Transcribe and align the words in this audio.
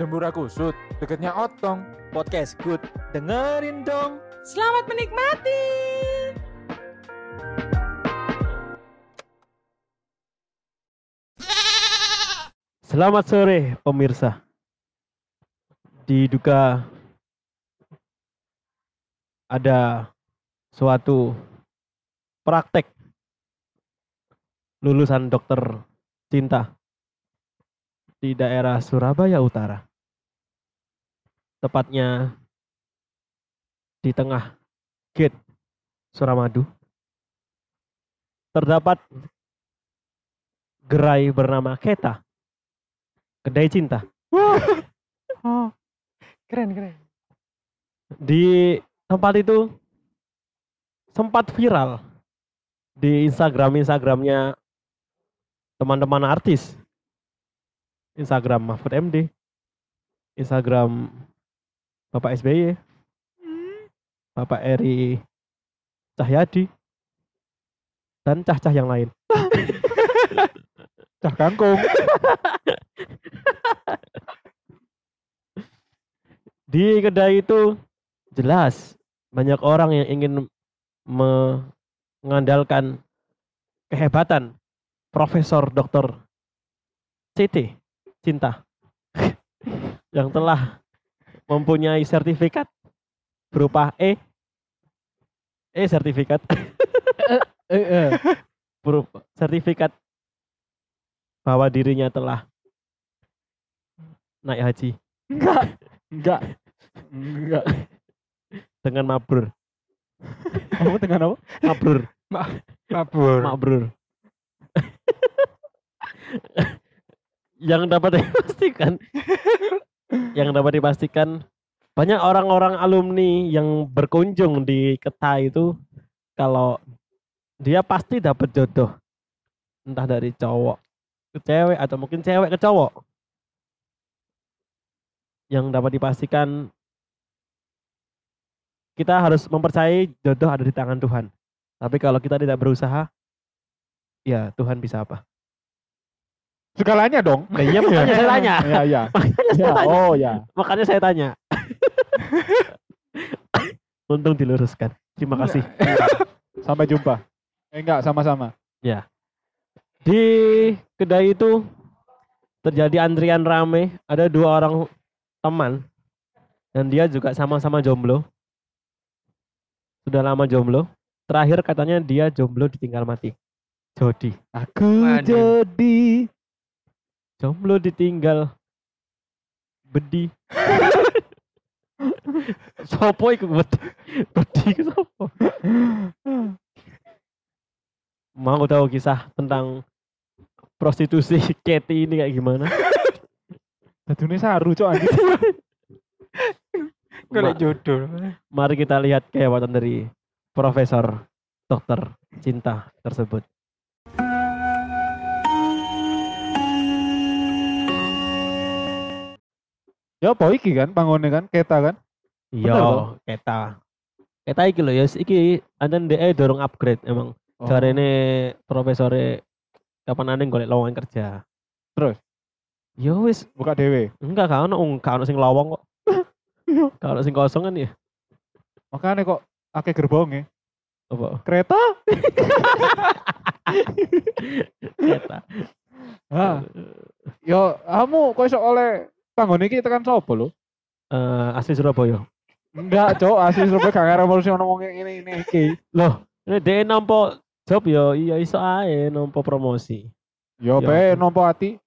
Dembura 0.00 0.32
kusut, 0.32 0.72
deketnya 0.96 1.28
otong. 1.36 1.84
Podcast 2.08 2.56
good. 2.64 2.80
Dengerin 3.12 3.84
dong. 3.84 4.16
Selamat 4.48 4.88
menikmati. 4.88 5.60
Selamat 12.80 13.28
sore 13.28 13.76
pemirsa. 13.84 14.40
Diduga 16.08 16.80
ada 19.52 20.08
suatu 20.72 21.36
praktek 22.40 22.88
lulusan 24.80 25.28
dokter 25.28 25.60
cinta 26.32 26.72
di 28.16 28.32
daerah 28.32 28.80
Surabaya 28.80 29.44
Utara. 29.44 29.89
Tepatnya 31.60 32.36
di 34.00 34.10
tengah 34.16 34.56
gate 35.12 35.36
Suramadu. 36.16 36.64
Terdapat 38.50 38.98
gerai 40.88 41.30
bernama 41.30 41.76
Keta. 41.78 42.24
Kedai 43.46 43.68
cinta. 43.70 44.02
Oh, 45.40 45.72
keren 46.52 46.76
keren. 46.76 46.92
Di 48.20 48.76
tempat 49.08 49.40
itu 49.40 49.72
sempat 51.16 51.48
viral 51.56 51.96
di 52.92 53.24
Instagram 53.24 53.80
Instagramnya 53.80 54.52
teman-teman 55.80 56.28
artis. 56.28 56.76
Instagram 58.20 58.68
Mahfud 58.68 58.92
MD, 58.92 59.16
Instagram 60.36 61.08
Bapak 62.10 62.42
SBY, 62.42 62.74
Bapak 64.34 64.58
Eri 64.66 65.22
Cahyadi, 66.18 66.66
dan 68.26 68.42
cah-cah 68.42 68.74
yang 68.74 68.90
lain. 68.90 69.06
Cah 71.20 71.34
kangkung. 71.36 71.76
Di 76.70 76.98
kedai 76.98 77.44
itu 77.44 77.76
jelas 78.32 78.96
banyak 79.30 79.60
orang 79.60 79.90
yang 79.92 80.06
ingin 80.08 80.48
mengandalkan 81.06 82.98
kehebatan 83.92 84.58
Profesor 85.10 85.66
Dr. 85.70 86.14
CT 87.34 87.74
Cinta 88.22 88.62
yang 90.16 90.30
telah 90.30 90.80
mempunyai 91.50 92.06
sertifikat 92.06 92.70
berupa 93.50 93.90
E 93.98 94.14
E 95.74 95.82
sertifikat 95.90 96.38
Eh, 97.70 97.86
eh. 97.86 98.10
berupa 98.86 99.26
sertifikat 99.34 99.90
bahwa 101.42 101.66
dirinya 101.66 102.06
telah 102.06 102.46
naik 104.42 104.62
haji 104.70 104.90
Enggak. 105.30 105.78
Enggak. 106.10 106.40
Enggak. 107.10 107.64
dengan 108.82 109.04
mabrur 109.06 109.46
Kamu 110.74 110.98
dengan 110.98 111.20
apa? 111.30 111.36
mabrur 111.62 112.00
Mabur. 112.90 113.38
mabrur 113.42 113.84
yang 117.70 117.86
dapat 117.86 118.18
dipastikan 118.22 118.98
yang 120.34 120.50
dapat 120.50 120.78
dipastikan 120.82 121.42
banyak 121.94 122.18
orang-orang 122.18 122.78
alumni 122.78 123.46
yang 123.50 123.86
berkunjung 123.86 124.62
di 124.66 124.98
Keta 124.98 125.42
itu 125.42 125.74
kalau 126.38 126.78
dia 127.60 127.82
pasti 127.84 128.22
dapat 128.22 128.50
jodoh. 128.54 128.94
Entah 129.86 130.06
dari 130.06 130.30
cowok 130.34 130.78
ke 131.30 131.38
cewek 131.46 131.78
atau 131.78 131.96
mungkin 131.98 132.20
cewek 132.22 132.50
ke 132.50 132.58
cowok. 132.58 132.92
Yang 135.50 135.66
dapat 135.74 135.90
dipastikan 135.98 136.48
kita 138.94 139.18
harus 139.18 139.46
mempercayai 139.50 140.10
jodoh 140.22 140.50
ada 140.50 140.62
di 140.62 140.74
tangan 140.74 140.98
Tuhan. 140.98 141.26
Tapi 141.80 141.96
kalau 141.98 142.20
kita 142.22 142.38
tidak 142.38 142.60
berusaha 142.60 143.08
ya 144.22 144.52
Tuhan 144.54 144.78
bisa 144.78 145.00
apa 145.00 145.24
Segalanya 146.78 147.20
dong. 147.20 147.46
Nah, 147.50 147.60
iya 147.62 147.80
makanya 147.82 148.14
saya 148.14 148.28
tanya. 148.30 148.54
Ya, 148.62 148.80
ya. 148.86 149.02
makanya 149.14 149.52
saya 149.54 149.66
Ya, 149.66 149.72
tanya. 149.74 149.90
oh 149.90 150.12
ya. 150.14 150.32
makanya 150.54 150.84
saya 150.86 151.00
tanya. 151.02 151.28
Untung 154.10 154.34
diluruskan. 154.34 154.90
Terima 155.18 155.36
kasih. 155.46 155.62
Sampai 156.66 156.86
jumpa. 156.86 157.22
Eh 157.70 157.82
enggak, 157.82 158.02
sama-sama. 158.02 158.54
di 160.00 160.16
kedai 160.96 161.36
itu 161.36 161.60
terjadi 162.64 163.04
antrian 163.04 163.44
rame. 163.44 163.92
Ada 164.08 164.32
dua 164.32 164.56
orang 164.58 164.74
teman. 165.44 165.72
Dan 166.70 166.86
dia 166.88 167.04
juga 167.10 167.34
sama-sama 167.34 167.82
jomblo. 167.82 168.24
Sudah 170.06 170.22
lama 170.24 170.46
jomblo. 170.48 170.88
Terakhir 171.28 171.60
katanya 171.62 172.00
dia 172.00 172.32
jomblo 172.32 172.66
ditinggal 172.66 173.04
mati. 173.04 173.34
Jodi 173.98 174.32
Aku 174.54 175.02
Waduh. 175.04 175.26
jadi 175.26 175.99
jomblo 177.40 177.80
ditinggal. 177.80 178.52
Bedi. 179.88 180.28
Sopo 182.90 183.32
iku 183.32 183.44
bedi 183.48 183.76
bedi 184.32 184.62
iku 184.72 184.82
sopo? 184.88 185.24
Mau 188.36 188.64
tahu 188.64 188.88
kisah 188.88 189.28
tentang 189.36 189.84
prostitusi 190.80 191.36
Katy 191.66 192.08
ini 192.08 192.24
kayak 192.24 192.32
gimana? 192.32 192.64
Dadune 194.08 194.40
saru 194.40 194.72
cok 194.72 194.88
anjing. 194.96 195.12
Golek 197.30 197.62
jodoh. 197.62 198.10
mari 198.50 198.74
kita 198.74 198.98
lihat 198.98 199.28
kehebatan 199.30 199.70
dari 199.70 200.08
Profesor 200.50 201.30
Dokter 201.70 202.10
Cinta 202.42 202.90
tersebut 203.06 203.46
Ya 210.20 210.36
apa 210.36 210.52
iki 210.52 210.76
kan 210.76 210.92
pangone 210.92 211.32
kan 211.32 211.48
keta 211.48 211.80
kan? 211.80 211.94
Iya, 212.52 213.16
Keta. 213.24 213.80
Keta 214.44 214.62
iki 214.68 214.84
lho 214.84 214.92
ya, 214.92 215.08
iki 215.16 215.64
anten 215.80 216.12
DE 216.12 216.36
dorong 216.36 216.60
upgrade 216.60 217.00
emang. 217.08 217.32
Oh. 217.56 217.64
Jarene 217.64 218.52
profesore 218.68 219.40
kapan 220.04 220.36
aneh 220.36 220.44
golek 220.52 220.68
lowongan 220.68 220.92
kerja. 220.92 221.40
Terus? 221.96 222.20
Ya 223.00 223.16
wis, 223.16 223.48
buka 223.56 223.72
dewe. 223.72 224.12
enggak 224.20 224.52
kan 224.52 224.68
ono 224.68 224.76
gak 225.00 225.16
ono 225.16 225.24
sing 225.24 225.40
lowong 225.40 225.72
kok. 225.72 225.82
Kalau 227.00 227.24
sing 227.24 227.32
kosong 227.32 227.64
kan 227.64 227.80
ya. 227.80 227.88
Makanya 228.92 229.24
kok 229.24 229.40
akeh 229.72 229.96
gerbongnya. 229.96 230.44
Apa? 231.08 231.40
Kereta? 231.48 231.80
Keta. 235.00 235.38
Ha. 236.28 236.60
Yo, 237.40 237.80
kamu 237.88 238.36
kok 238.36 238.46
iso 238.52 238.60
oleh 238.60 239.08
panggon 239.40 239.64
iki 239.64 239.80
tekan 239.80 240.04
sapa 240.04 240.32
lho? 240.36 240.52
Eh, 241.08 241.50
asli 241.56 241.72
Surabaya. 241.72 242.20
Enggak, 242.76 243.16
cok, 243.24 243.36
asli 243.40 243.64
Surabaya 243.72 243.90
gak 243.96 244.04
ngarep 244.04 244.22
revolusi 244.28 244.52
ono 244.52 244.64
wong 244.68 244.84
ngene 244.84 245.12
ini 245.24 245.32
iki. 245.40 245.64
Loh, 245.96 246.20
ini 246.44 246.60
DE 246.60 246.84
nampo 246.84 247.40
job 247.64 247.88
yo 247.88 248.12
iya 248.12 248.36
iso 248.36 248.60
ae 248.60 249.08
nampo 249.08 249.40
promosi. 249.40 250.04
Yo 250.60 250.78
Ya 250.78 250.84
be 250.84 250.98
ampun. 251.16 251.18
nompo 251.18 251.40
ati. 251.48 251.80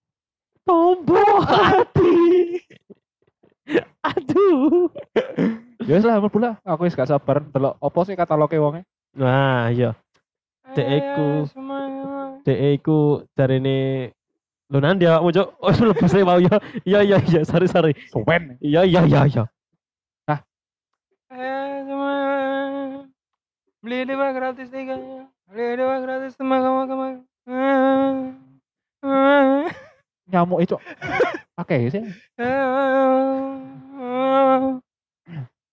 Tombo 0.65 1.21
hati. 1.45 2.57
Aduh. 4.01 4.89
Ya 5.85 5.93
wis 5.99 6.07
lah 6.07 6.19
lah. 6.19 6.55
Aku 6.65 6.89
wis 6.89 6.97
gak 6.97 7.07
sabar 7.07 7.45
delok 7.45 7.77
opo 7.77 7.99
sih 8.03 8.17
kataloge 8.17 8.57
wonge. 8.57 8.81
Nah, 9.13 9.69
iya. 9.69 9.93
Dek 10.73 10.87
iku. 10.89 11.27
Ayo 11.45 11.51
semuanya. 11.53 12.39
DE 12.43 12.67
iku 12.75 13.23
jarine 13.37 14.09
Lho 14.73 14.81
nanti 14.81 15.05
awakmu 15.05 15.29
cuk. 15.29 15.47
Oh, 15.61 16.07
saya 16.09 16.25
mau 16.25 16.41
ya. 16.41 16.57
Iya 16.81 16.99
iya 17.05 17.17
iya, 17.29 17.41
sorry 17.45 17.69
sorry. 17.69 17.93
Suwen. 18.09 18.57
Iya 18.57 18.81
iya 18.89 19.05
iya 19.05 19.21
iya. 19.29 19.43
Ayo 21.33 21.89
semuanya. 21.89 23.09
Beli 23.85 23.97
dua 24.05 24.29
gratis 24.33 24.69
tiga. 24.73 24.97
Beli 25.49 25.77
dua 25.77 25.97
gratis 26.01 26.33
sama 26.33 26.57
kamu 26.61 26.81
kamu. 26.89 27.05
Nyamuk 30.29 30.59
itu. 30.65 30.77
Oke 31.57 31.93
sih. 31.93 32.05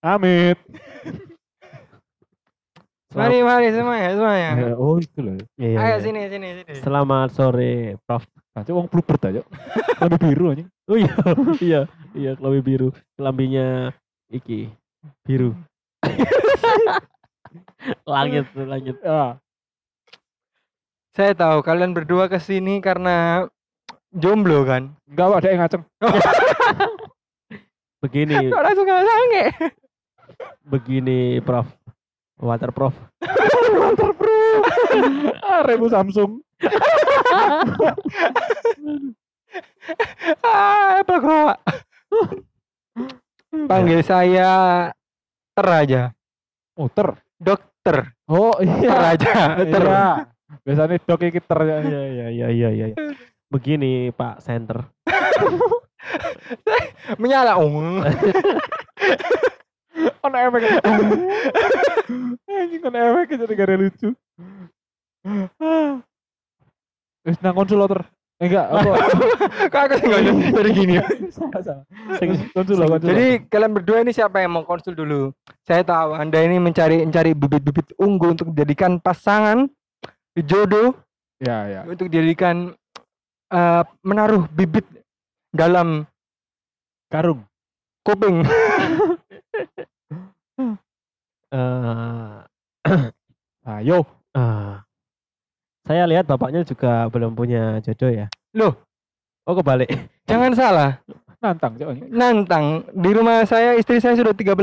Amit. 0.01 0.57
Mari 3.11 3.37
mari 3.43 3.67
semuanya 3.69 4.09
semuanya. 4.17 4.49
oh 4.77 4.97
itu 4.97 5.19
loh. 5.21 5.37
Iya, 5.61 5.77
Ayo 5.77 5.95
iya. 5.97 6.05
sini 6.05 6.21
sini 6.25 6.47
sini. 6.61 6.73
Selamat 6.81 7.29
sore 7.33 7.97
Prof. 8.05 8.25
Nah, 8.51 8.67
wong 8.67 8.87
bluebird 8.91 9.23
aja. 9.23 9.41
Lebih 10.03 10.19
biru 10.35 10.45
anjing. 10.51 10.69
Oh 10.91 10.99
iya, 10.99 11.13
iya, 11.63 11.81
iya, 12.11 12.31
kelambi 12.35 12.59
biru. 12.59 12.89
Kelambinya 13.15 13.95
iki 14.27 14.67
biru. 15.23 15.55
langit, 18.03 18.45
langit. 18.55 18.99
Ya. 18.99 19.39
Saya 21.15 21.31
tahu 21.35 21.63
kalian 21.63 21.95
berdua 21.95 22.27
ke 22.27 22.39
sini 22.39 22.83
karena 22.83 23.47
jomblo 24.11 24.67
kan? 24.67 24.91
Enggak 25.07 25.43
ada 25.43 25.47
yang 25.47 25.59
ngaceng. 25.63 25.83
Begini, 28.03 28.49
nggak 28.49 29.05
sange? 29.05 29.45
begini, 30.65 31.39
Prof. 31.43 31.67
Water 32.41 32.73
Prof. 32.73 32.95
Waterproof. 33.71 34.63
ah, 35.45 35.61
remu 35.63 35.87
Samsung. 35.87 36.31
Ah, 40.39 41.03
Apple 41.03 41.19
Crow. 41.19 41.51
Panggil 43.67 43.99
saya 43.99 44.47
Ter 45.51 45.67
aja. 45.67 46.01
Oh, 46.79 46.87
ter. 46.87 47.19
Dokter 47.35 48.15
Oh, 48.31 48.55
Ter 48.55 48.71
iya. 48.79 49.11
aja. 49.11 49.59
Ter. 49.59 49.83
Iya. 49.83 50.07
Biasanya 50.63 50.95
dok 51.03 51.27
iki 51.27 51.43
ter 51.43 51.59
ya. 51.67 51.77
Iya, 51.83 52.01
iya, 52.07 52.27
iya, 52.31 52.47
iya, 52.47 52.69
iya. 52.71 52.87
Begini, 53.51 54.15
Pak 54.15 54.39
Center. 54.39 54.87
Menyala. 57.21 57.59
Oh. 57.59 57.67
Ono 60.25 60.37
efek. 60.37 60.61
Anjing 62.49 62.81
ono 62.85 62.97
efek 62.97 63.27
jadi 63.41 63.53
gara 63.57 63.75
lucu. 63.77 64.09
Wis 67.21 67.37
nang 67.41 67.53
konsul 67.53 67.85
ter. 67.85 68.01
Eh, 68.41 68.49
Enggak, 68.49 68.73
apa? 68.73 68.93
Kok 69.69 69.81
aku 69.85 69.93
sih 70.01 70.07
nggak 70.09 70.21
dari 70.57 70.71
gini 70.73 70.93
ya? 70.97 71.05
salah, 71.29 71.61
salah. 71.61 72.97
Jadi 72.97 73.45
kalian 73.45 73.69
berdua 73.77 74.01
ini 74.01 74.09
siapa 74.09 74.41
yang 74.41 74.57
mau 74.57 74.65
konsul 74.65 74.97
dulu? 74.97 75.29
Saya 75.61 75.85
tahu 75.85 76.17
Anda 76.17 76.41
ini 76.41 76.57
mencari 76.57 77.05
mencari 77.05 77.37
bibit-bibit 77.37 77.93
unggul 78.01 78.33
untuk 78.33 78.49
dijadikan 78.49 78.97
pasangan 78.97 79.69
jodoh 80.33 80.97
ya, 81.37 81.69
ya. 81.69 81.81
untuk 81.85 82.09
dijadikan 82.09 82.73
eh, 83.53 83.83
menaruh 84.01 84.49
bibit 84.49 84.89
dalam 85.53 86.09
Karung. 87.13 87.45
kuping. 88.01 88.41
Eh, 91.51 92.35
Ayo. 93.77 93.99
ah. 94.33 94.81
saya 95.81 96.05
lihat 96.07 96.25
bapaknya 96.29 96.63
juga 96.63 97.09
belum 97.11 97.35
punya 97.35 97.83
jodoh 97.83 98.09
ya. 98.09 98.27
Loh, 98.55 98.73
Oh 99.45 99.57
kebalik. 99.57 99.89
jangan 100.29 100.51
salah. 100.53 100.91
Nantang, 101.41 101.73
Cok. 101.73 102.13
Nantang. 102.13 102.65
Di 102.93 103.09
rumah 103.11 103.41
saya 103.49 103.73
istri 103.73 103.97
saya 103.97 104.13
sudah 104.13 104.33
13. 104.33 104.61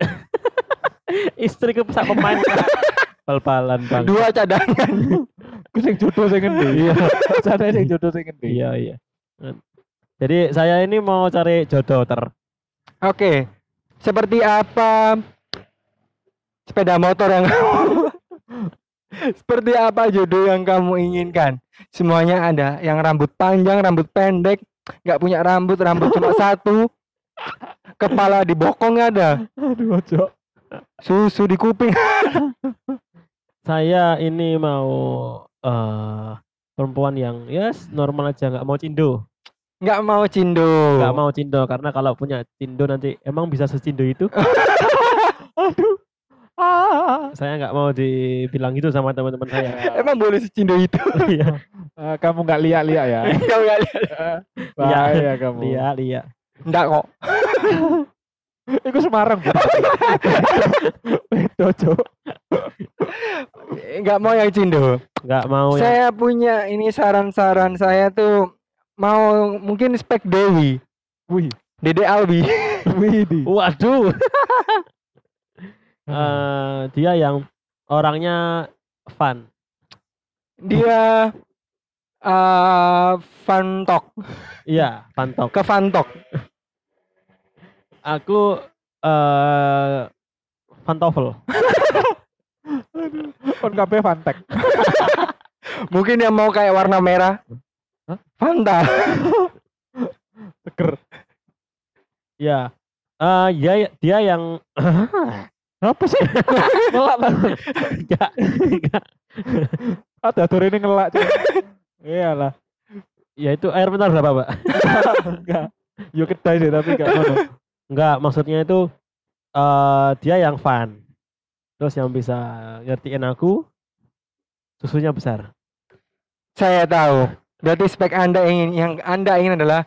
Istri 1.50 1.74
ke 1.74 1.82
pesat 1.82 2.06
pemain. 2.06 2.38
Pal-palan 3.26 3.80
bang. 3.88 4.04
Dua 4.06 4.28
cadangan. 4.30 4.92
Sing 5.82 5.94
jodoh 5.98 6.26
sing 6.26 6.42
ngendi? 6.42 6.86
Iya. 6.86 6.94
Sana 7.46 7.70
sing 7.70 7.86
jodoh 7.86 8.10
sing 8.10 8.26
ngendi? 8.26 8.48
Iya 8.58 8.70
iya. 8.74 8.94
Jadi 10.18 10.50
saya 10.50 10.82
ini 10.82 10.98
mau 10.98 11.30
cari 11.30 11.62
jodoh 11.66 12.02
ter. 12.02 12.26
Oke. 13.06 13.46
Seperti 14.00 14.40
apa 14.40 15.20
sepeda 16.64 16.96
motor 16.96 17.28
yang 17.28 17.46
Seperti 19.10 19.74
apa 19.74 20.08
jodoh 20.08 20.48
yang 20.48 20.62
kamu 20.64 20.96
inginkan? 20.96 21.58
Semuanya 21.90 22.46
ada, 22.46 22.78
yang 22.80 22.96
rambut 23.02 23.28
panjang, 23.34 23.82
rambut 23.82 24.06
pendek, 24.14 24.62
nggak 25.02 25.20
punya 25.20 25.42
rambut, 25.42 25.76
rambut 25.76 26.08
cuma 26.14 26.30
satu, 26.40 26.88
kepala 27.98 28.46
di 28.46 28.54
bokong 28.54 28.96
ada, 29.02 29.44
Aduh, 29.58 30.00
Cok. 30.00 30.30
susu 31.02 31.44
di 31.50 31.58
kuping. 31.58 31.92
Saya 33.68 34.16
ini 34.22 34.56
mau 34.56 34.88
eh 35.60 36.30
perempuan 36.72 37.12
yang 37.12 37.44
yes 37.52 37.92
normal 37.92 38.32
aja 38.32 38.48
nggak 38.48 38.64
mau 38.64 38.78
cindo. 38.80 39.29
Nggak 39.80 40.00
mau 40.04 40.22
cindo. 40.28 41.00
Nggak 41.00 41.14
mau 41.16 41.28
cindo 41.32 41.60
karena 41.64 41.88
kalau 41.88 42.12
punya 42.12 42.44
cindo 42.60 42.84
nanti 42.84 43.16
emang 43.24 43.48
bisa 43.48 43.64
secindo 43.64 44.04
itu. 44.04 44.28
Aduh. 45.56 45.96
Ah. 46.60 47.32
saya 47.32 47.56
nggak 47.56 47.72
mau 47.72 47.88
dibilang 47.88 48.76
gitu 48.76 48.92
sama 48.92 49.16
teman-teman 49.16 49.48
saya. 49.48 49.96
Emang 49.96 50.20
boleh 50.20 50.44
secindo 50.44 50.76
itu? 50.76 51.00
Iya, 51.32 51.56
Eh, 51.96 52.16
kamu 52.20 52.44
nggak 52.44 52.60
lihat-lihat 52.60 53.06
ya? 53.08 53.20
Kau 53.48 53.60
nggak 53.64 53.78
lihat? 53.80 54.04
Eh, 54.12 54.38
Bahaya 54.76 55.32
kamu. 55.40 55.58
lihat 55.64 55.94
lihat. 55.96 56.24
Nggak 56.68 56.84
kok. 56.84 57.04
Iku 58.84 58.98
Semarang. 59.00 59.40
Bedo, 61.32 61.66
Cok. 61.72 62.04
Nggak 64.04 64.18
mau 64.20 64.34
yang 64.36 64.52
cindo. 64.52 65.00
Nggak 65.24 65.44
mau 65.48 65.72
ya. 65.76 65.80
Saya 65.80 66.06
punya 66.12 66.68
ini 66.68 66.92
saran-saran 66.92 67.80
saya 67.80 68.12
tuh 68.12 68.52
mau 69.00 69.56
mungkin 69.56 69.96
spek 69.96 70.20
Dewi, 70.28 70.76
Wih, 71.32 71.48
Dede 71.80 72.04
Albi. 72.04 72.44
wih 73.00 73.24
di. 73.24 73.40
Waduh. 73.48 74.12
Eh, 76.10 76.80
dia 76.90 77.14
yang 77.14 77.46
orangnya 77.86 78.66
fun. 79.14 79.46
Dia 80.58 81.30
eh 82.18 83.12
Fantok, 83.46 84.10
Iya, 84.66 85.06
pantok. 85.14 85.54
ke 85.54 85.62
Fantok. 85.62 86.10
Aku 88.02 88.58
eh 89.06 90.10
pantofel. 90.82 91.30
Kon 93.62 93.74
kabeh 93.78 94.02
fantek. 94.02 94.36
Mungkin 95.94 96.26
yang 96.26 96.34
mau 96.34 96.50
kayak 96.50 96.74
warna 96.74 96.98
merah. 96.98 97.38
Fanta. 98.40 98.78
Seger. 100.64 100.96
Ya. 102.40 102.72
Eh 103.20 103.48
ya 103.60 103.92
dia 104.00 104.16
yang 104.24 104.64
Apa 105.84 106.04
sih? 106.08 106.16
ngelak 106.92 107.16
lah. 107.20 107.32
enggak. 107.92 108.30
Ada 110.24 110.48
aturan 110.48 110.72
ini 110.72 110.80
ngelak. 110.80 111.12
Iyalah. 112.00 112.52
Ya 113.36 113.56
itu 113.56 113.68
air 113.72 113.92
bentar 113.92 114.08
berapa, 114.08 114.44
Pak? 114.44 114.48
Enggak. 115.24 115.66
Yo 116.16 116.24
kedai 116.24 116.64
deh 116.64 116.72
tapi 116.72 116.96
enggak 116.96 117.08
ngono. 117.12 117.34
Enggak, 117.92 118.16
maksudnya 118.24 118.64
itu 118.64 118.88
eh 119.52 120.10
dia 120.24 120.36
yang 120.40 120.56
fun. 120.56 121.00
Terus 121.76 121.96
yang 121.96 122.08
bisa 122.08 122.36
ngertiin 122.88 123.24
aku 123.24 123.64
susunya 124.80 125.12
besar. 125.12 125.52
Saya 126.56 126.88
tahu. 126.88 127.39
Berarti 127.60 127.84
spek 127.88 128.12
Anda 128.16 128.48
ingin 128.48 128.72
yang 128.72 128.92
Anda 129.04 129.36
ingin 129.40 129.60
adalah 129.60 129.84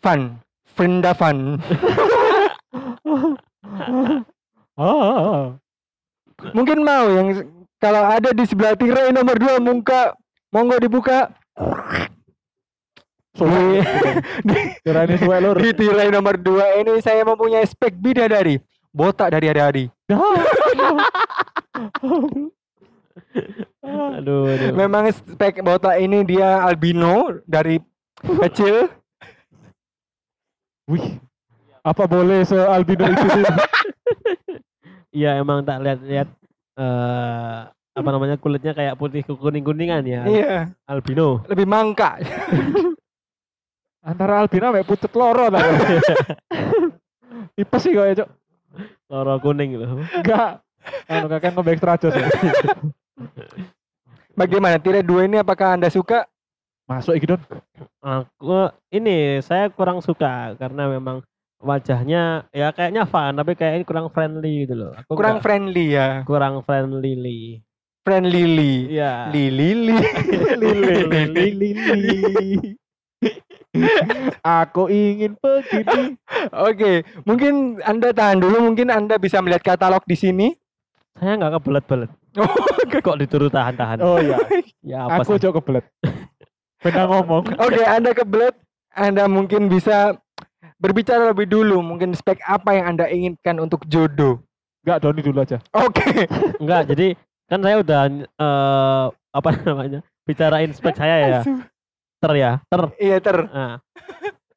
fun. 0.00 0.40
Frinda 0.76 1.16
fun. 1.16 1.56
Ah. 4.76 5.56
Mungkin 6.52 6.84
mau 6.84 7.08
yang 7.08 7.48
kalau 7.80 8.12
ada 8.12 8.36
di 8.36 8.44
sebelah 8.44 8.76
tirai 8.76 9.08
nomor 9.08 9.40
dua 9.40 9.56
muka 9.56 10.12
monggo 10.52 10.76
dibuka. 10.76 11.32
Suwe 13.36 13.80
lur. 15.44 15.56
Di 15.56 15.72
tirai 15.72 16.12
nomor 16.12 16.36
dua 16.36 16.76
ini 16.76 17.00
saya 17.00 17.24
mempunyai 17.24 17.64
spek 17.64 17.96
bidadari. 17.96 18.60
Botak 18.92 19.32
dari 19.32 19.48
hari-hari. 19.48 19.84
Aduh, 24.18 24.50
aduh. 24.50 24.72
Memang 24.74 25.08
spek 25.12 25.62
botak 25.62 26.00
ini 26.00 26.26
dia 26.26 26.64
albino 26.64 27.38
dari 27.46 27.78
kecil. 28.22 28.90
Wih. 30.90 31.18
Apa 31.86 32.10
boleh 32.10 32.42
se 32.42 32.58
albino 32.58 33.06
itu 33.06 33.26
sih? 33.30 33.44
Iya, 35.16 35.40
emang 35.40 35.64
tak 35.64 35.80
lihat-lihat 35.80 36.28
eh 36.76 37.58
apa 37.96 38.08
namanya 38.12 38.36
kulitnya 38.36 38.76
kayak 38.76 39.00
putih 39.00 39.24
kuning-kuningan 39.24 40.04
ya. 40.04 40.28
Iya, 40.28 40.76
Albino. 40.84 41.40
lebih 41.48 41.64
mangka. 41.64 42.20
Antara 44.04 44.44
albino 44.44 44.68
sampai 44.68 44.84
pucet 44.84 45.08
loro 45.16 45.48
ta. 45.48 45.64
Tipes 47.56 47.80
sih 47.80 47.96
kok 47.96 48.04
ya, 48.04 48.14
Cok. 48.20 48.30
Loro 49.08 49.40
kuning 49.40 49.80
loh. 49.80 50.04
Enggak. 50.04 50.60
Anu 51.08 51.32
kakek 51.32 51.50
ngombe 51.56 51.72
ekstra 51.72 51.96
jos. 51.96 52.12
Ya. 54.36 54.38
Bagaimana 54.38 54.76
tirai 54.76 55.00
dua 55.00 55.24
ini 55.24 55.40
apakah 55.40 55.80
Anda 55.80 55.88
suka? 55.88 56.28
Masuk 56.86 57.16
iki, 57.16 57.26
Don. 57.26 57.40
Aku 57.98 58.70
ini 58.92 59.40
saya 59.42 59.72
kurang 59.72 59.98
suka 59.98 60.54
karena 60.54 60.86
memang 60.86 61.24
wajahnya 61.56 62.44
ya 62.52 62.68
kayaknya 62.68 63.08
fun 63.08 63.32
tapi 63.32 63.56
kayak 63.56 63.80
ini 63.80 63.84
kurang 63.88 64.12
friendly 64.12 64.68
gitu 64.68 64.74
loh. 64.76 64.92
Aku 64.94 65.16
Kurang 65.16 65.40
friendly 65.40 65.96
ya. 65.96 66.22
kurang 66.22 66.60
friendly. 66.62 67.64
friend 68.06 68.30
Lily. 68.30 68.94
Iya. 68.94 69.34
Lily, 69.34 69.90
Lily. 69.90 69.98
Lili, 70.62 71.26
lili, 71.26 71.68
lili. 71.74 72.78
Aku 74.46 74.86
ingin 74.86 75.34
begini. 75.34 76.14
Oke, 76.54 77.02
mungkin 77.26 77.82
Anda 77.82 78.14
tahan 78.14 78.38
dulu. 78.38 78.62
Mungkin 78.62 78.94
Anda 78.94 79.18
bisa 79.18 79.42
melihat 79.42 79.66
katalog 79.66 80.06
di 80.06 80.14
sini. 80.14 80.54
Saya 81.18 81.34
nggak 81.34 81.58
kebelet-belet. 81.58 82.10
Oh, 82.36 82.48
Kok 83.06 83.18
dituruh 83.20 83.48
tahan-tahan? 83.48 83.98
Oh 84.04 84.20
iya, 84.20 84.36
Ya 84.96 84.98
apa 85.08 85.24
aku 85.24 85.40
coba 85.40 85.52
kebelet. 85.60 85.84
Pernah 86.80 87.04
ngomong. 87.08 87.44
Oke, 87.64 87.82
Anda 87.82 88.12
kebelet. 88.12 88.54
Anda 88.96 89.28
mungkin 89.28 89.68
bisa 89.68 90.16
berbicara 90.80 91.32
lebih 91.32 91.48
dulu. 91.48 91.80
Mungkin 91.80 92.12
spek 92.12 92.40
apa 92.44 92.76
yang 92.76 92.96
Anda 92.96 93.08
inginkan 93.08 93.56
untuk 93.60 93.84
jodoh. 93.88 94.40
Enggak, 94.84 94.98
Doni 95.02 95.20
dulu 95.24 95.38
aja. 95.42 95.58
Oke. 95.74 96.30
Enggak, 96.62 96.94
jadi 96.94 97.18
kan 97.50 97.60
saya 97.64 97.76
udah 97.82 98.00
eh 98.22 99.04
apa 99.10 99.48
namanya? 99.66 100.00
Bicarain 100.26 100.70
spek 100.70 100.96
saya 100.96 101.16
ya. 101.26 101.40
Ter 102.22 102.32
ya, 102.38 102.52
ter. 102.70 102.82
Iya, 102.96 103.16
ter. 103.18 103.36
Nah. 103.50 103.82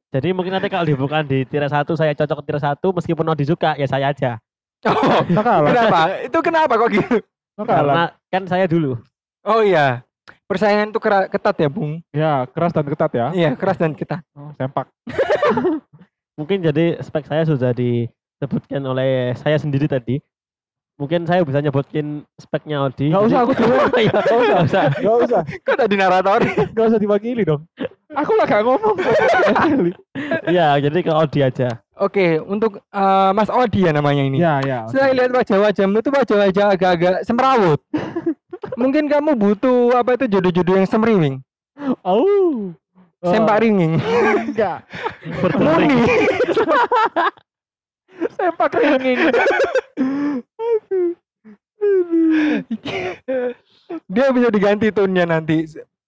Jadi 0.10 0.34
mungkin 0.34 0.58
nanti 0.58 0.74
kalau 0.74 0.90
dibuka 0.90 1.22
di 1.22 1.46
tier 1.46 1.62
1 1.62 1.86
saya 1.94 2.18
cocok 2.18 2.42
ke 2.42 2.44
tier 2.50 2.58
1 2.58 2.82
meskipun 2.82 3.26
mau 3.30 3.38
disuka 3.38 3.78
ya 3.78 3.86
saya 3.86 4.10
aja. 4.10 4.42
Oh, 4.90 5.22
kenapa? 5.70 6.24
Itu 6.24 6.40
kenapa 6.42 6.74
kok 6.80 6.90
gitu? 6.90 7.20
Karena 7.68 8.14
kan 8.32 8.44
saya 8.48 8.66
dulu. 8.70 8.96
Oh 9.44 9.60
iya. 9.64 10.04
Persaingan 10.50 10.90
itu 10.90 11.00
ketat 11.04 11.56
ya, 11.62 11.70
Bung. 11.70 12.02
Ya, 12.10 12.46
keras 12.50 12.74
dan 12.74 12.86
ketat 12.90 13.12
ya. 13.14 13.28
Iya, 13.34 13.50
keras 13.54 13.78
dan 13.78 13.94
ketat. 13.94 14.26
Oh, 14.34 14.50
sempak. 14.58 14.90
Mungkin 16.40 16.66
jadi 16.66 16.98
spek 17.06 17.30
saya 17.30 17.46
sudah 17.46 17.70
disebutkan 17.76 18.82
oleh 18.82 19.38
saya 19.38 19.62
sendiri 19.62 19.86
tadi. 19.86 20.18
Mungkin 21.00 21.24
saya 21.24 21.48
bisa 21.48 21.64
nyebutin 21.64 22.28
speknya 22.36 22.84
Audi. 22.84 23.08
Enggak 23.08 23.32
usah 23.32 23.40
aku 23.48 23.54
dulu. 23.56 23.76
Iya, 24.04 24.12
Enggak 24.20 24.26
usah. 24.26 24.40
nggak 24.44 24.64
usah. 24.68 24.84
Enggak 25.00 25.18
usah. 25.24 25.42
Kok 25.64 25.76
tadi 25.80 25.96
narator? 25.96 26.40
Enggak 26.74 26.86
usah 26.92 27.00
diwakili 27.00 27.44
dong. 27.48 27.62
Aku 28.10 28.34
lah 28.36 28.46
gak 28.50 28.66
ngomong. 28.66 28.98
Iya, 30.50 30.82
jadi 30.82 30.98
ke 31.00 31.12
Audi 31.14 31.40
aja. 31.46 31.78
Oke, 32.00 32.40
untuk 32.40 32.80
eh, 32.80 33.32
Mas 33.36 33.52
Odi 33.52 33.84
ya 33.84 33.92
namanya 33.92 34.24
ini. 34.24 34.40
ya, 34.40 34.64
ya. 34.64 34.88
Saya 34.88 35.12
lihat 35.12 35.36
wajah-wajahmu 35.36 36.00
itu 36.00 36.10
wajah-wajah 36.10 36.66
agak-agak 36.72 37.16
semrawut. 37.28 37.80
Mungkin 38.80 39.12
kamu 39.12 39.36
butuh 39.36 40.00
apa 40.00 40.16
itu 40.16 40.32
jodoh-jodoh 40.32 40.80
yang 40.80 40.88
semriwing, 40.88 41.36
Oh. 42.08 42.72
sempak 43.32 43.60
ringing. 43.60 44.00
Enggak. 44.48 44.88
Berdering. 45.44 45.92
Muni. 45.92 46.00
Sempak 48.32 48.72
ringing. 48.80 49.20
Dia 54.08 54.28
bisa 54.32 54.48
diganti 54.48 54.88
tone-nya 54.92 55.26
nanti, 55.26 55.66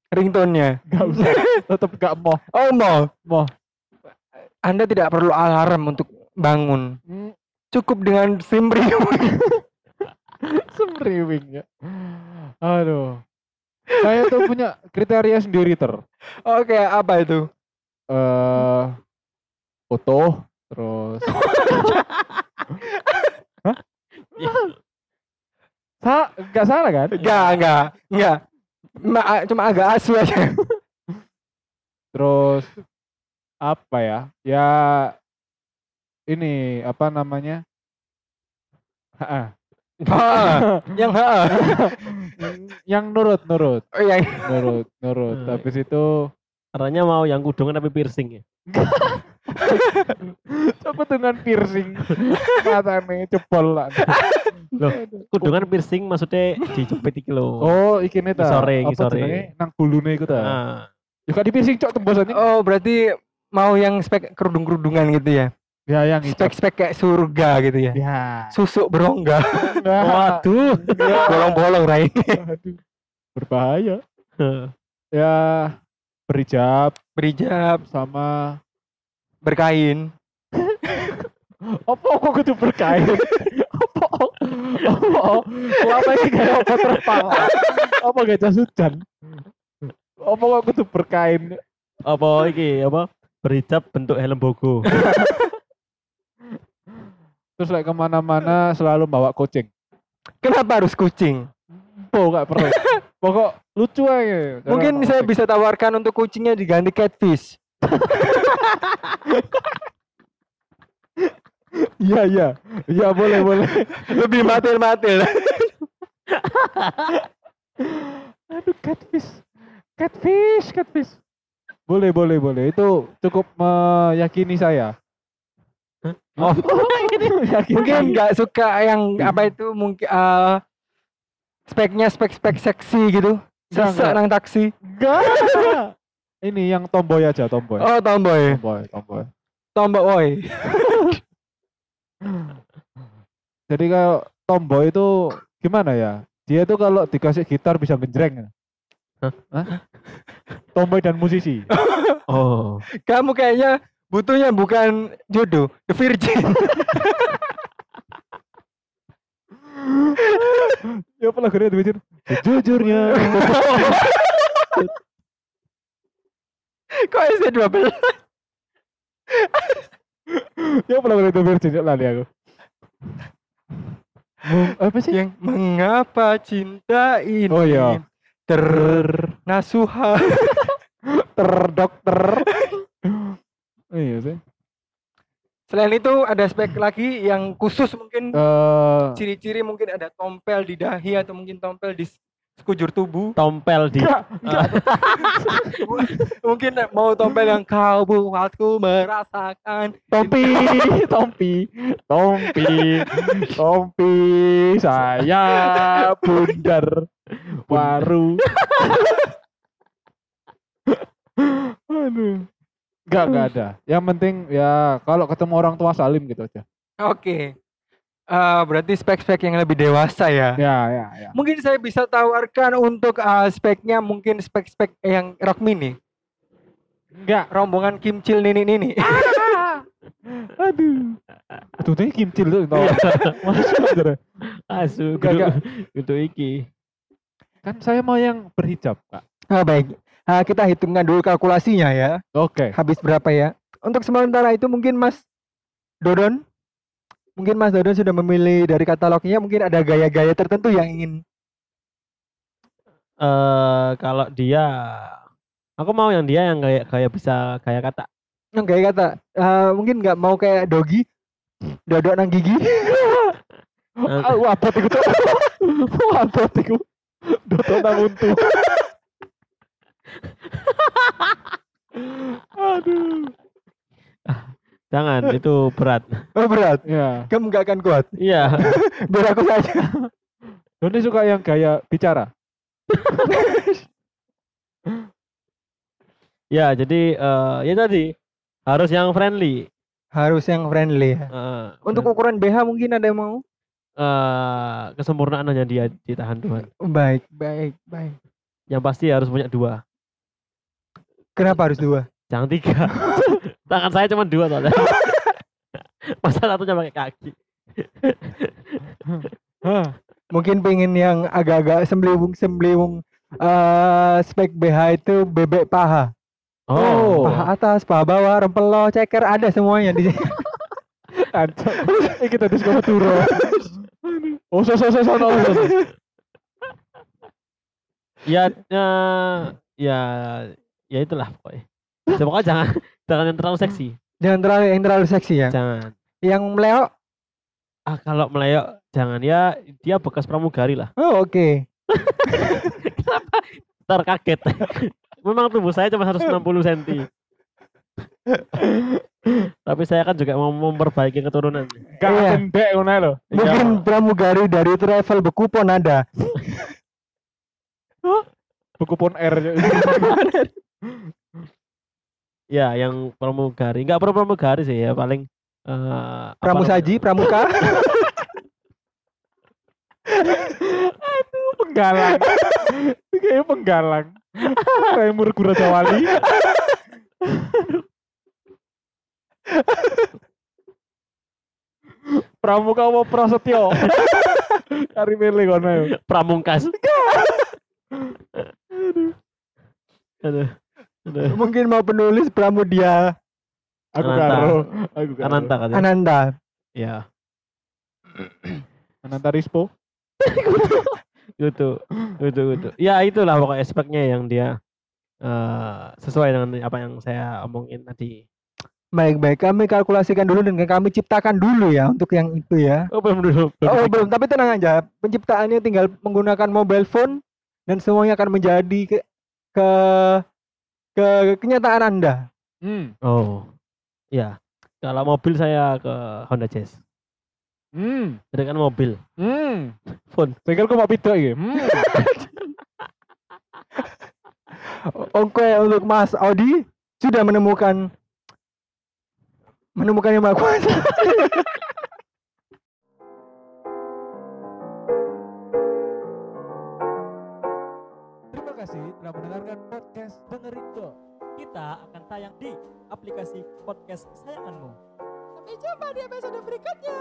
ringtone-nya. 0.09 0.79
Enggak 0.87 1.03
usah. 1.11 1.33
Tetap 1.67 1.91
gak 1.97 2.13
mau. 2.15 2.35
Oh, 2.51 2.69
mau. 2.71 2.99
Mau. 3.25 3.45
Anda 4.61 4.85
tidak 4.85 5.09
perlu 5.09 5.33
alarm 5.33 5.89
untuk 5.89 6.07
bangun. 6.33 7.01
Hmm, 7.03 7.33
Cukup 7.71 8.03
dengan 8.03 8.37
semriwing. 8.39 9.39
Semriwing 10.75 11.45
ya. 11.57 11.63
Aduh. 12.59 13.17
Saya 14.01 14.27
tuh 14.27 14.45
punya 14.45 14.77
kriteria 14.91 15.39
sendiri 15.39 15.73
ter. 15.73 15.97
Oke, 16.41 16.77
apa 16.77 17.21
itu? 17.21 17.49
eh 18.11 18.83
foto 19.87 20.43
terus 20.67 21.23
Hah? 23.63 23.77
Sa 26.01 26.15
enggak 26.35 26.65
salah 26.65 26.91
kan? 26.91 27.07
Enggak, 27.13 27.45
enggak, 27.55 27.83
enggak. 28.09 28.37
Ma- 28.99 29.45
cuma 29.47 29.63
agak 29.69 29.87
asu 29.95 30.11
aja. 30.17 30.51
Terus 32.11 32.65
apa 33.61 33.97
ya? 33.99 34.19
Ya 34.41 34.67
ini 36.25 36.81
apa 36.81 37.07
namanya? 37.07 37.61
Ha-ha. 39.15 39.53
Ah, 40.01 40.81
yang 40.97 41.13
ha. 41.13 41.45
yang 42.91 43.05
nurut 43.07 43.45
nurut 43.45 43.85
Oh, 43.87 44.01
yang 44.01 44.25
nurut 44.49 44.89
nurut 44.97 45.37
Hmm. 45.37 45.49
habis 45.51 45.77
itu 45.77 46.25
Caranya 46.71 47.03
mau 47.03 47.21
yang 47.23 47.37
kudungan 47.39 47.75
tapi 47.75 47.91
piercing 47.91 48.39
ya. 48.39 48.43
coba 50.81 51.03
dengan 51.05 51.33
piercing 51.37 51.93
matanya 52.63 53.25
jebol 53.27 53.75
lah 53.75 53.87
Loh, 54.71 54.91
Kudungan 55.29 55.67
piercing 55.67 56.07
maksudnya 56.07 56.55
dijepit 56.71 57.19
iki 57.19 57.29
lho. 57.29 57.59
oh 57.59 57.95
iki 57.99 58.23
nih 58.23 58.33
ta 58.33 58.47
apa 58.55 58.71
ngisore. 58.83 59.13
jenenge 59.13 59.39
nang 59.55 59.69
bulune 59.71 60.15
iku 60.15 60.25
ta 60.25 60.39
Nah, 60.39 60.77
juga 61.23 61.43
di 61.43 61.51
piercing 61.51 61.77
cok 61.77 61.91
tembosannya 61.93 62.33
Oh, 62.33 62.61
berarti 62.61 63.11
mau 63.51 63.75
yang 63.75 63.99
spek 63.99 64.31
kerudung-kerudungan 64.33 65.11
gitu 65.19 65.31
ya. 65.43 65.47
ya 65.85 66.01
yang 66.07 66.23
Spek-spek 66.23 66.73
kayak 66.73 66.95
surga 66.95 67.49
gitu 67.67 67.79
ya. 67.91 67.93
ya. 67.93 68.21
Susuk 68.55 68.87
berongga, 68.87 69.43
waduh. 69.85 70.79
bolong-bolong 71.27 71.83
Rai. 71.83 72.07
Berbahaya. 73.35 73.99
Ya 75.11 75.35
berhijab. 76.25 76.95
Berijab, 77.11 77.83
sama 77.91 78.57
berkain. 79.43 80.09
apa 81.91 82.07
kok 82.17 82.31
kudu 82.41 82.53
berkain? 82.57 83.05
Apa 83.69 84.05
apa 84.81 85.27
selama 85.77 86.11
ini 86.17 86.27
kayak 86.33 86.55
apa 86.65 86.73
terpala 86.73 87.33
apa 88.01 88.17
gak 88.25 88.39
jas 88.41 88.57
hujan 88.57 88.93
apa 90.21 90.43
kok 90.45 90.63
kudu 90.69 90.83
berkain? 90.85 91.41
Apa 92.01 92.49
iki 92.49 92.81
apa? 92.85 93.09
Berhijab 93.41 93.89
bentuk 93.89 94.17
helm 94.17 94.37
bogo. 94.37 94.81
terus 97.57 97.69
like 97.69 97.85
ke 97.85 97.93
mana-mana 97.93 98.73
selalu 98.73 99.05
bawa 99.05 99.29
kucing 99.29 99.69
Kenapa 100.41 100.81
harus 100.81 100.97
kucing? 100.97 101.45
oh 102.09 102.33
gak 102.33 102.49
perlu 102.49 102.65
pokok 103.21 103.53
lucu 103.77 104.01
aja 104.03 104.65
Mungkin 104.65 105.05
saya 105.05 105.21
kucing. 105.21 105.29
bisa 105.29 105.43
tawarkan 105.45 106.01
untuk 106.01 106.09
kucingnya 106.11 106.57
diganti 106.57 106.89
catfish. 106.89 107.61
iya 112.01 112.21
iya 112.25 112.47
iya 112.89 113.07
boleh 113.13 113.39
boleh 113.41 113.69
Lebih 114.09 114.41
matil-matil. 114.41 115.21
aduh 118.49 118.75
catfish 118.81 119.29
catfish 119.95 120.67
catfish 120.73 121.11
boleh 121.91 122.09
boleh 122.09 122.37
boleh 122.39 122.63
itu 122.71 122.87
cukup 123.19 123.43
meyakini 123.53 124.55
saya 124.55 124.95
Oh, 126.39 126.55
mungkin 127.75 128.15
nggak 128.15 128.33
suka 128.33 128.81
yang 128.81 129.19
apa 129.19 129.51
itu 129.51 129.75
mungkin 129.75 130.07
eh, 130.07 130.55
speknya 131.67 132.07
spek-spek 132.07 132.55
seksi 132.57 133.01
gitu. 133.11 133.35
Sesek 133.69 133.99
enggak. 134.01 134.15
nang 134.15 134.27
taksi. 134.27 134.63
enggak 134.79 135.21
ini 136.47 136.71
yang 136.71 136.87
tomboy 136.87 137.21
aja 137.21 137.45
tomboy 137.45 137.77
Oh, 137.77 137.99
tomboy. 137.99 138.55
tomboy 138.55 138.81
tomboy 138.87 139.23
Tomboy. 139.71 140.25
jadi 143.69 143.85
kalau 143.87 144.17
tomboy 144.43 144.89
itu 144.89 145.07
gimana 145.59 145.91
ya 145.93 146.11
dia 146.43 146.65
tuh 146.65 146.75
kalau 146.75 147.05
dikasih 147.05 147.45
gitar 147.45 147.77
bisa 147.77 147.93
genjreng 147.95 148.47
Hah? 149.21 149.33
Hah? 149.53 149.65
tomboy 150.73 150.97
dan 151.03 151.13
musisi 151.19 151.61
oh. 152.31 152.81
Kamu 153.05 153.37
kayaknya 153.37 153.77
butuhnya 154.09 154.49
bukan 154.51 155.13
jodoh, 155.31 155.69
the 155.87 155.93
virgin. 155.95 156.41
ya 161.21 161.29
apa 161.29 161.39
lagunya 161.41 161.69
The 161.69 161.95
sejujurnya 162.27 163.01
Kok 167.11 167.23
SD12? 167.39 167.75
ya 170.89 170.95
apa 170.99 171.05
lagunya 171.07 171.31
The 171.31 171.41
Virgin 171.45 171.71
Yuk, 171.77 171.85
lali 171.85 172.05
aku 172.05 172.23
apa 174.81 174.97
sih 175.05 175.13
Yang 175.13 175.29
mengapa 175.37 176.41
cinta 176.41 177.21
ini 177.21 177.47
Oh, 177.53 177.61
iya. 177.65 178.01
Ternasuha 178.51 180.19
ter 181.39 181.51
dokter 181.71 182.19
iya 183.95 184.19
sih 184.19 184.37
Selain 185.71 185.87
itu 185.95 186.27
ada 186.27 186.43
spek 186.51 186.75
lagi 186.75 187.23
yang 187.23 187.55
khusus 187.55 187.87
mungkin 187.95 188.35
Eh, 188.35 189.03
ciri-ciri 189.15 189.63
mungkin 189.63 189.87
ada 189.95 190.11
tompel 190.11 190.67
di 190.67 190.75
dahi 190.75 191.15
atau 191.15 191.31
mungkin 191.31 191.63
tompel 191.63 191.95
di 191.95 192.03
sekujur 192.59 192.91
tubuh. 192.91 193.31
Tompel 193.31 193.87
di 193.87 194.03
enggak, 194.03 194.27
enggak. 194.43 194.67
mungkin 196.51 196.71
mau 196.91 197.15
tompel 197.15 197.55
yang 197.55 197.63
kau 197.63 198.03
buatku 198.03 198.83
merasakan. 198.83 199.95
Tompi, 200.11 200.43
Tompi, 201.07 201.53
Tompi, 202.03 202.67
Tompi, 203.55 204.13
saya 204.75 206.11
bundar. 206.19 207.07
Waru. 207.67 208.37
Aduh. 211.91 212.43
Enggak, 213.07 213.23
enggak 213.27 213.45
ada. 213.51 213.67
Yang 213.83 214.03
penting 214.13 214.35
ya 214.51 215.01
kalau 215.03 215.25
ketemu 215.27 215.53
orang 215.57 215.75
tua 215.75 215.91
salim 215.91 216.23
gitu 216.27 216.47
aja. 216.47 216.61
Oke. 217.01 217.55
Eh, 218.31 218.61
berarti 218.63 218.95
spek-spek 218.95 219.43
yang 219.43 219.59
lebih 219.59 219.75
dewasa 219.75 220.31
ya. 220.31 220.55
Ya, 220.55 220.77
ya, 220.87 221.05
ya. 221.27 221.29
Mungkin 221.35 221.59
saya 221.59 221.75
bisa 221.75 222.07
tawarkan 222.07 222.79
untuk 222.79 223.19
eh, 223.19 223.47
speknya 223.51 223.99
mungkin 223.99 224.39
spek-spek 224.39 224.95
yang 225.03 225.35
rock 225.41 225.59
mini. 225.59 225.99
Enggak. 227.11 227.51
Rombongan 227.51 227.99
kimcil 227.99 228.39
nini-nini. 228.39 228.95
Aduh. 230.71 231.19
Aduh, 231.81 231.93
ini 231.99 232.11
kimcil 232.15 232.47
tuh. 232.47 232.63
Masuk. 232.71 234.15
Asu, 234.71 235.07
Enggak, 235.19 235.31
enggak. 235.35 235.53
gitu 235.91 236.13
iki. 236.15 236.51
Kan 237.61 237.77
saya 237.77 238.01
mau 238.01 238.17
yang 238.17 238.49
berhijab, 238.57 238.97
Kak. 239.13 239.21
Ah, 239.45 239.61
baik. 239.61 239.93
Ah, 240.25 240.41
kita 240.41 240.65
hitungkan 240.65 241.05
dulu 241.05 241.21
kalkulasinya 241.21 241.93
ya. 241.93 242.17
Oke. 242.33 242.73
Habis 242.73 242.97
berapa 243.01 243.29
ya? 243.29 243.53
Untuk 243.81 244.01
sementara 244.05 244.53
itu 244.53 244.65
mungkin 244.69 244.93
Mas 244.97 245.25
Dodon 245.97 246.45
Mungkin 247.33 247.57
Mas 247.57 247.73
Dodon 247.73 247.97
sudah 247.97 248.13
memilih 248.13 248.69
dari 248.69 248.85
katalognya 248.85 249.41
mungkin 249.41 249.65
ada 249.65 249.81
gaya-gaya 249.81 250.33
tertentu 250.37 250.69
yang 250.69 250.85
ingin 250.85 251.11
Eh 253.21 253.89
kalau 254.01 254.29
dia 254.33 254.65
aku 255.77 255.89
mau 255.93 256.09
yang 256.13 256.25
dia 256.25 256.53
yang 256.53 256.61
kayak 256.61 256.85
kayak 256.89 257.09
bisa 257.13 257.61
kayak 257.61 257.89
kata. 257.89 258.03
yang 258.51 258.65
gaya 258.67 258.81
kata 258.91 259.05
eh, 259.37 259.69
mungkin 259.77 260.01
nggak 260.03 260.17
mau 260.19 260.35
kayak 260.35 260.67
dogi 260.69 261.05
dodok 261.85 262.17
nang 262.17 262.29
gigi 262.33 262.53
Ah, 263.97 264.33
wah, 264.41 264.53
apa 264.57 264.71
itu? 264.73 264.87
Wah, 266.09 266.23
apa 266.25 266.47
itu? 266.47 266.75
Dodo 267.21 267.75
nang 267.79 267.97
untu. 268.01 268.29
Aduh. 272.51 273.27
Jangan, 274.91 275.21
itu 275.31 275.71
berat. 275.71 276.03
oh 276.35 276.47
berat 276.51 276.83
Ya. 276.83 277.23
kamu 277.31 277.47
nggak 277.47 277.63
akan 277.63 277.79
kuat 277.79 278.05
Iya. 278.11 278.51
biar 279.11 279.31
aku 279.31 279.47
saja 279.47 279.87
Doni 280.83 280.99
suka 280.99 281.23
yang 281.23 281.39
gaya 281.39 281.79
bicara. 281.87 282.27
Ya, 286.51 286.75
jadi 286.75 287.15
eh 287.15 287.57
ya 287.63 287.73
tadi 287.79 288.11
harus 288.67 288.91
yang 288.91 289.15
friendly. 289.15 289.71
harus 290.11 290.43
yang 290.43 290.67
friendly 290.67 291.15
ya. 291.15 291.31
Eh, 291.31 291.65
untuk 291.87 292.03
ukuran 292.03 292.35
BH 292.35 292.67
mungkin 292.67 292.91
ada 292.91 293.07
yang 293.07 293.15
mau 293.15 293.39
eh, 293.95 294.83
kesempurnaan 294.95 295.47
hanya 295.47 295.65
dia 295.65 295.87
ditahan 296.05 296.39
Tuhan. 296.39 296.63
baik 296.79 297.23
baik 297.31 297.73
baik 297.85 298.15
Yang 298.71 298.81
pasti 298.87 299.05
harus 299.11 299.27
punya 299.27 299.51
dua, 299.51 299.83
kenapa 301.35 301.67
harus 301.67 301.79
dua 301.79 302.07
jangan 302.31 302.47
tiga. 302.47 302.87
Tangan 303.71 303.91
saya 303.91 304.07
cuma 304.07 304.23
dua 304.23 304.47
soalnya. 304.47 304.71
Masa 306.23 306.43
satunya 306.43 306.75
pakai 306.75 306.93
kaki. 306.95 307.29
Mungkin 310.31 310.63
pengen 310.63 310.95
yang 310.95 311.27
agak-agak 311.27 311.83
sembliwung 311.87 312.31
sembliwung 312.35 313.03
eh 313.39 314.17
spek 314.27 314.51
BH 314.51 315.03
itu 315.03 315.15
bebek 315.23 315.67
paha 315.67 316.11
Oh. 316.67 317.27
paha 317.27 317.55
atas 317.55 317.83
paha 317.83 318.03
bawah 318.03 318.43
rempelo 318.43 318.87
ceker 318.91 319.23
ada 319.23 319.47
semuanya 319.51 319.91
di 319.91 320.07
sini 320.07 320.19
Anco. 321.31 321.67
Iki 322.23 322.35
tadi 322.35 322.55
suka 322.59 322.83
turo. 322.83 323.23
Oh, 324.51 324.61
so 324.67 324.75
so 324.75 324.91
so 324.91 324.99
so 324.99 325.15
no, 325.15 325.31
so, 325.47 325.51
so. 325.55 325.63
Ya, 328.27 328.51
eh, 328.51 329.37
ya, 329.79 329.99
ya 330.91 330.99
itulah 331.01 331.31
pokoknya. 331.39 331.63
Ya, 332.11 332.23
pokoknya 332.27 332.45
jangan 332.45 332.67
jangan 333.09 333.25
yang 333.31 333.37
terlalu 333.39 333.57
seksi. 333.57 333.87
jangan 334.21 334.39
terlalu 334.45 334.63
yang 334.69 334.83
terlalu 334.85 335.05
seksi 335.09 335.33
ya 335.33 335.49
Jangan. 335.49 335.97
yang 336.21 336.45
meleo 336.53 336.93
Ah 337.81 337.97
kalau 337.97 338.29
meleok 338.29 338.77
jangan 338.93 339.17
ya 339.25 339.57
dia 339.81 339.97
bekas 339.97 340.29
pramugari 340.29 340.77
lah. 340.77 340.93
oh 340.93 341.25
oke 341.25 341.65
Ntar 343.89 344.01
kaget. 344.05 344.39
Memang 345.25 345.49
tubuh 345.49 345.73
saya 345.73 345.89
cuma 345.89 346.05
160 346.05 346.37
cm. 346.63 347.09
Tapi 349.61 349.83
saya 349.85 350.01
kan 350.05 350.17
juga 350.17 350.33
mau 350.33 350.49
memperbaiki 350.49 351.21
keturunan. 351.21 351.69
Gak 352.01 352.09
Iya. 352.09 352.29
cendek 352.37 352.69
ngono 352.73 352.91
lho. 352.97 353.13
mungkin 353.29 353.85
pramugari 353.85 354.49
dari 354.49 354.73
travel 354.77 355.21
bekupon 355.21 355.69
ada 355.69 356.05
Buku 358.81 358.97
pon 358.97 359.13
R. 359.21 359.35
Ya, 362.49 362.73
yang 362.73 363.13
pramugari. 363.15 363.85
Enggak 363.85 364.01
perlu 364.01 364.17
pramugari 364.17 364.65
sih 364.65 364.81
ya, 364.81 364.97
paling 364.97 365.29
eh 365.61 366.25
apa 366.33 366.41
pramusaji 366.41 366.97
pramuka 366.97 367.45
penggalang. 371.61 372.17
Kayak 373.13 373.45
penggalang. 373.45 374.07
Remur 374.97 375.29
Gura 375.37 375.53
Jawali. 375.53 376.01
Pramuka 382.41 382.89
apa 382.89 383.01
Prasetyo? 383.05 383.69
Kari 384.95 385.13
milih 385.19 385.45
kono 385.55 385.69
yo. 385.69 385.83
namanya? 385.85 385.99
pramungkas. 386.09 386.63
Aduh. 390.21 390.49
Aduh. 391.01 391.33
mungkin 391.33 391.65
mau 391.65 391.81
penulis 391.81 392.29
pramudia 392.29 393.17
Aku 393.91 394.07
Ananta. 394.07 394.25
karo. 394.31 394.55
Aku 394.95 395.11
karo. 395.19 395.25
Ananta 395.27 395.55
katanya. 395.59 395.75
Ananda 395.83 396.19
Ya, 396.71 396.95
Ananta 399.05 399.27
Rispo. 399.35 399.67
gitu. 401.41 401.83
Gitu, 402.23 402.41
gitu. 402.55 402.69
Ya, 402.79 403.03
itulah 403.03 403.35
pokoknya 403.35 403.65
speknya 403.67 404.01
yang 404.07 404.31
dia 404.31 404.63
eh 405.21 405.83
sesuai 406.01 406.31
dengan 406.31 406.49
apa 406.63 406.77
yang 406.79 406.93
saya 407.03 407.43
omongin 407.43 407.83
tadi. 407.83 408.30
Baik-baik 408.91 409.39
kami 409.39 409.71
kalkulasikan 409.71 410.27
dulu 410.27 410.43
dan 410.43 410.59
kami 410.67 410.91
ciptakan 410.91 411.39
dulu 411.39 411.71
ya 411.71 411.87
untuk 411.95 412.11
yang 412.11 412.35
itu 412.35 412.59
ya 412.59 412.91
Oh, 412.91 412.99
belum 412.99 413.23
dulu. 413.23 413.47
belum 413.55 413.71
Oh 413.71 413.87
belum, 413.87 414.07
tapi 414.11 414.27
tenang 414.27 414.59
aja. 414.59 414.83
Penciptaannya 414.99 415.63
tinggal 415.63 415.87
menggunakan 416.03 416.51
mobile 416.51 416.83
phone 416.83 417.23
dan 417.63 417.79
semuanya 417.79 418.19
akan 418.19 418.29
menjadi 418.35 418.79
ke 418.91 418.99
ke, 419.55 419.67
ke 420.91 421.07
kenyataan 421.39 421.81
Anda. 421.87 422.27
Hmm. 422.59 422.93
Oh. 422.99 423.47
Ya. 424.11 424.37
Kalau 424.83 425.07
mobil 425.07 425.39
saya 425.39 425.79
ke 425.79 425.93
Honda 426.27 426.51
Jazz. 426.51 426.75
Hmm. 427.71 428.19
Kan 428.35 428.59
mobil. 428.59 428.99
Hmm. 429.15 429.71
Phone. 430.11 430.35
Saya 430.43 430.59
kira 430.59 430.67
kok 430.67 430.75
mau 430.75 430.89
pidok 430.91 431.15
iki. 431.15 431.31
Hmm. 431.31 431.57
Oke, 435.15 435.47
untuk 435.61 435.85
Mas 435.85 436.11
Audi 436.17 436.65
sudah 436.99 437.21
menemukan 437.21 437.93
menemukan 439.75 440.11
yang 440.11 440.23
maha 440.23 440.35
kuasa. 440.35 440.73
Terima 448.31 448.53
kasih 448.59 448.83
telah 448.99 449.13
mendengarkan 449.15 449.59
podcast 449.71 450.15
Dengerin 450.27 450.67
Dong. 450.75 450.95
Kita 451.39 451.67
akan 451.87 452.01
tayang 452.11 452.35
di 452.37 452.51
aplikasi 452.91 453.41
podcast 453.63 454.11
kesayanganmu. 454.11 454.71
Sampai 455.41 455.55
jumpa 455.57 455.87
di 455.95 456.01
episode 456.05 456.39
berikutnya. 456.43 456.99